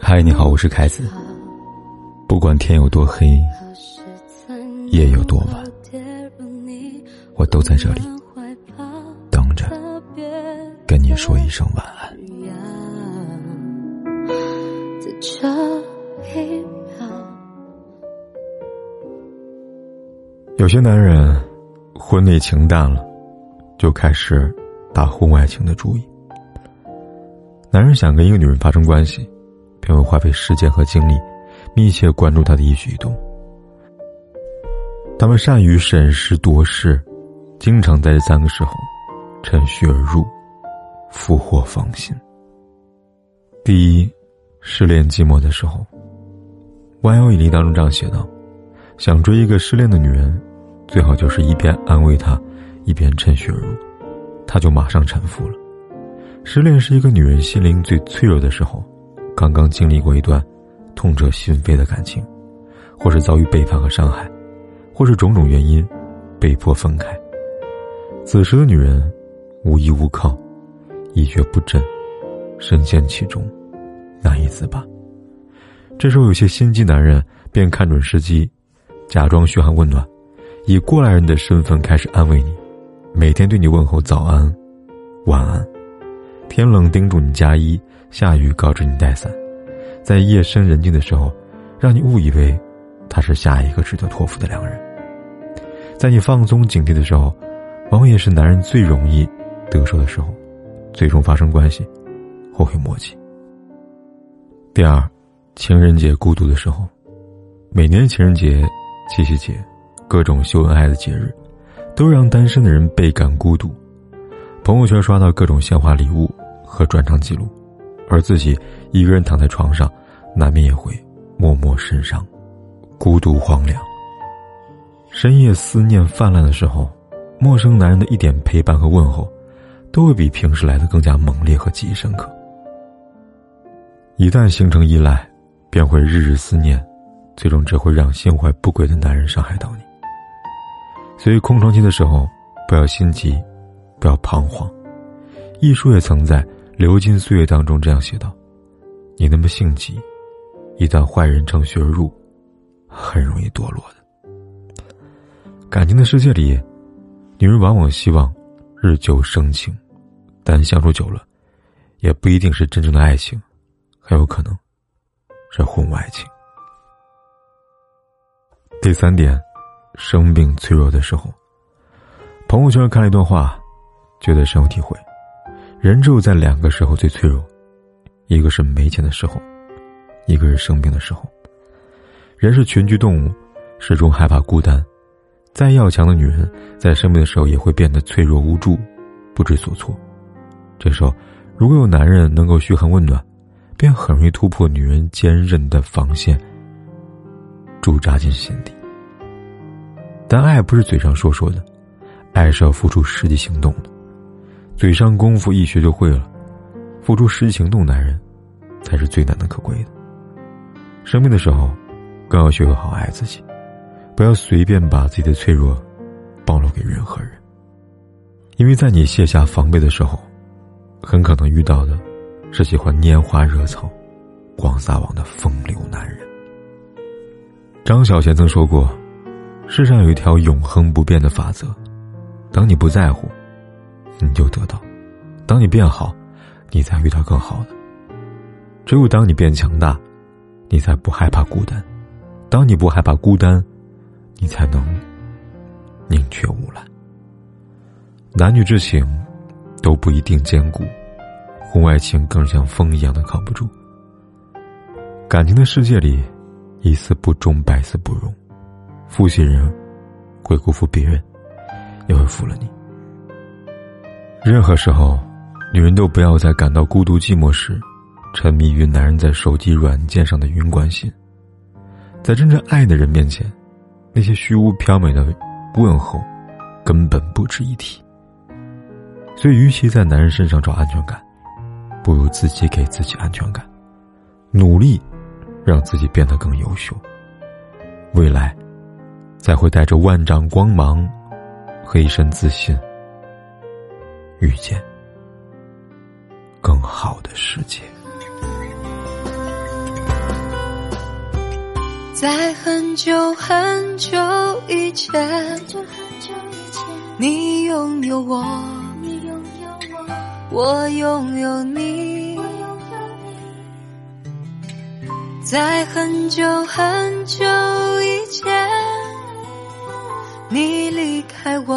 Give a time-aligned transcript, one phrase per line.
[0.00, 1.02] 嗨，你好，我是凯子。
[2.26, 3.38] 不管天有多黑，
[4.86, 5.62] 夜有多晚，
[7.34, 8.00] 我都在这里
[9.30, 9.66] 等着
[10.86, 12.10] 跟你说一声晚安。
[20.56, 21.38] 有些男人
[21.94, 23.04] 婚内情淡了，
[23.76, 24.50] 就开始
[24.94, 26.02] 打婚外情的主意。
[27.72, 29.26] 男人想跟一个女人发生关系，
[29.80, 31.14] 便会花费时间和精力，
[31.74, 33.18] 密切关注她的一举一动。
[35.18, 37.02] 他们善于审时度势，
[37.58, 38.72] 经常在这三个时候
[39.42, 40.22] 趁虚而入，
[41.10, 42.14] 俘获芳心。
[43.64, 44.12] 第一，
[44.60, 45.80] 失恋寂寞的时候，
[47.00, 48.28] 《万有引力》当中这样写道
[48.98, 50.38] ：“想追一个失恋的女人，
[50.86, 52.38] 最好就是一边安慰她，
[52.84, 53.74] 一边趁虚而入，
[54.46, 55.54] 她就马上臣服了。”
[56.44, 58.84] 失恋是一个女人心灵最脆弱的时候，
[59.36, 60.44] 刚刚经历过一段
[60.94, 62.22] 痛彻心扉的感情，
[62.98, 64.28] 或是遭遇背叛和伤害，
[64.92, 65.86] 或是种种原因
[66.40, 67.08] 被迫分开。
[68.24, 69.10] 此时的女人
[69.64, 70.36] 无依无靠，
[71.14, 71.80] 一蹶不振，
[72.58, 73.42] 深陷其中，
[74.20, 74.84] 难以自拔。
[75.96, 78.50] 这时候，有些心机男人便看准时机，
[79.06, 80.04] 假装嘘寒问暖，
[80.66, 82.52] 以过来人的身份开始安慰你，
[83.14, 84.52] 每天对你问候早安、
[85.26, 85.64] 晚安。
[86.52, 89.32] 天冷叮嘱你加衣，下雨告知你带伞，
[90.02, 91.32] 在夜深人静的时候，
[91.80, 92.54] 让你误以为
[93.08, 94.78] 他是下一个值得托付的良人。
[95.96, 97.34] 在你放松警惕的时候，
[97.90, 99.26] 往往也是男人最容易
[99.70, 100.28] 得手的时候，
[100.92, 101.88] 最终发生关系，
[102.52, 103.16] 后悔莫及。
[104.74, 105.02] 第二，
[105.56, 106.86] 情人节孤独的时候，
[107.70, 108.62] 每年情人节、
[109.08, 109.54] 七夕节，
[110.06, 111.34] 各种秀恩爱的节日，
[111.96, 113.74] 都让单身的人倍感孤独。
[114.62, 116.30] 朋友圈刷到各种鲜花礼物。
[116.72, 117.46] 和转账记录，
[118.08, 118.58] 而自己
[118.92, 119.92] 一个人躺在床上，
[120.34, 120.90] 难免也会
[121.36, 122.26] 默默神伤，
[122.98, 123.78] 孤独荒凉。
[125.10, 126.90] 深夜思念泛滥的时候，
[127.38, 129.30] 陌生男人的一点陪伴和问候，
[129.92, 132.26] 都会比平时来的更加猛烈和记忆深刻。
[134.16, 135.28] 一旦形成依赖，
[135.68, 136.82] 便会日日思念，
[137.36, 139.82] 最终只会让心怀不轨的男人伤害到你。
[141.18, 142.26] 所以空床期的时候，
[142.66, 143.38] 不要心急，
[144.00, 144.70] 不要彷徨。
[145.60, 146.42] 艺术也曾在。
[146.76, 148.34] 流金岁月当中这样写道
[149.16, 150.00] ：“你那么性急，
[150.78, 152.12] 一旦坏人乘虚而入，
[152.88, 153.96] 很容易堕落的。
[155.68, 156.58] 感情的世界里，
[157.38, 158.34] 女人往往希望
[158.76, 159.76] 日久生情，
[160.42, 161.22] 但相处久了，
[161.98, 163.40] 也不一定是真正的爱情，
[164.00, 164.58] 很有可能
[165.50, 166.26] 是婚外情。
[168.80, 169.40] 第三点，
[169.96, 171.32] 生病脆弱的时候，
[172.48, 173.60] 朋友圈看了一段话，
[174.20, 174.98] 觉得深有体会。”
[175.82, 177.44] 人只有在两个时候最脆弱，
[178.28, 179.42] 一个是没钱的时候，
[180.28, 181.28] 一个是生病的时候。
[182.38, 183.32] 人是群居动物，
[183.80, 184.80] 始终害怕孤单。
[185.52, 186.48] 再要强的女人，
[186.78, 188.78] 在生病的时候也会变得脆弱无助，
[189.34, 189.92] 不知所措。
[190.78, 191.12] 这时候，
[191.56, 193.20] 如果有男人能够嘘寒问暖，
[193.76, 196.40] 便很容易突破女人坚韧的防线，
[197.80, 198.72] 驻扎进心底。
[200.28, 201.60] 但爱不是嘴上说说的，
[202.34, 203.90] 爱是要付出实际行动的。
[204.82, 206.28] 嘴上功夫一学就会了，
[207.00, 208.18] 付出实际行动，男人
[208.82, 209.90] 才是最难能可贵的。
[211.04, 211.70] 生病的时候，
[212.28, 213.40] 更要学会好爱自己，
[214.16, 215.80] 不要随便把自己的脆弱
[216.44, 217.30] 暴露给任何人。
[218.56, 220.18] 因为在你卸下防备的时候，
[221.00, 221.96] 很可能遇到的
[222.50, 223.88] 是喜欢拈花惹草、
[224.58, 226.18] 广撒网的风流男人。
[227.84, 228.92] 张小娴曾说过
[229.68, 231.72] ：“世上有一条永恒不变的法则，
[232.50, 233.28] 当你不在乎。”
[234.22, 234.80] 你就得到。
[235.46, 236.14] 当你变好，
[236.70, 237.68] 你才遇到更好的。
[238.86, 239.98] 只有当你变强大，
[240.68, 241.82] 你才不害怕孤单。
[242.48, 243.62] 当你不害怕孤单，
[244.38, 244.82] 你才能
[246.08, 246.84] 宁缺毋滥。
[248.34, 249.06] 男女之情
[249.82, 250.84] 都不一定坚固，
[251.60, 253.68] 婚外情更像风一样的扛不住。
[255.28, 256.22] 感情的世界里，
[256.80, 258.34] 一丝不忠，百丝不容。
[259.08, 259.70] 负心人
[260.42, 261.22] 会辜负别人，
[262.08, 262.70] 也会负了你。
[264.44, 265.16] 任何时候，
[265.72, 267.80] 女人都不要在感到孤独寂寞时，
[268.34, 271.10] 沉迷于男人在手机软件上的云关心。
[272.24, 273.46] 在真正爱的人面前，
[274.12, 275.24] 那些虚无缥缈的
[275.76, 276.20] 问候，
[276.84, 278.02] 根本不值一提。
[279.36, 281.22] 所以，与其在男人身上找安全感，
[282.02, 283.64] 不如自己给自己安全感，
[284.50, 285.00] 努力
[285.64, 286.96] 让自己变得更优秀。
[288.14, 288.52] 未来，
[289.38, 291.08] 才会带着万丈光芒
[291.84, 292.76] 和一身自信。
[294.42, 294.82] 遇见，
[296.60, 297.80] 更好的世界。
[302.12, 304.18] 在很久很久
[304.66, 305.60] 以前，
[307.18, 308.44] 你拥有我，
[310.50, 312.36] 我拥有你。
[315.44, 317.44] 在很久很久
[318.02, 318.68] 以前，
[320.48, 321.76] 你离开我，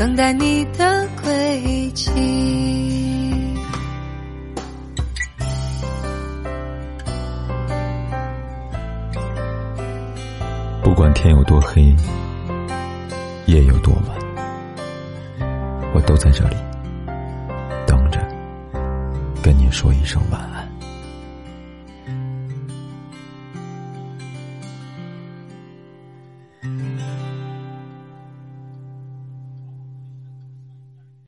[0.00, 2.10] 等待你的归期。
[10.82, 11.94] 不管天有多黑，
[13.44, 15.46] 夜有多晚，
[15.92, 16.56] 我都在这里
[17.86, 18.26] 等着，
[19.42, 20.69] 跟你说一声晚安。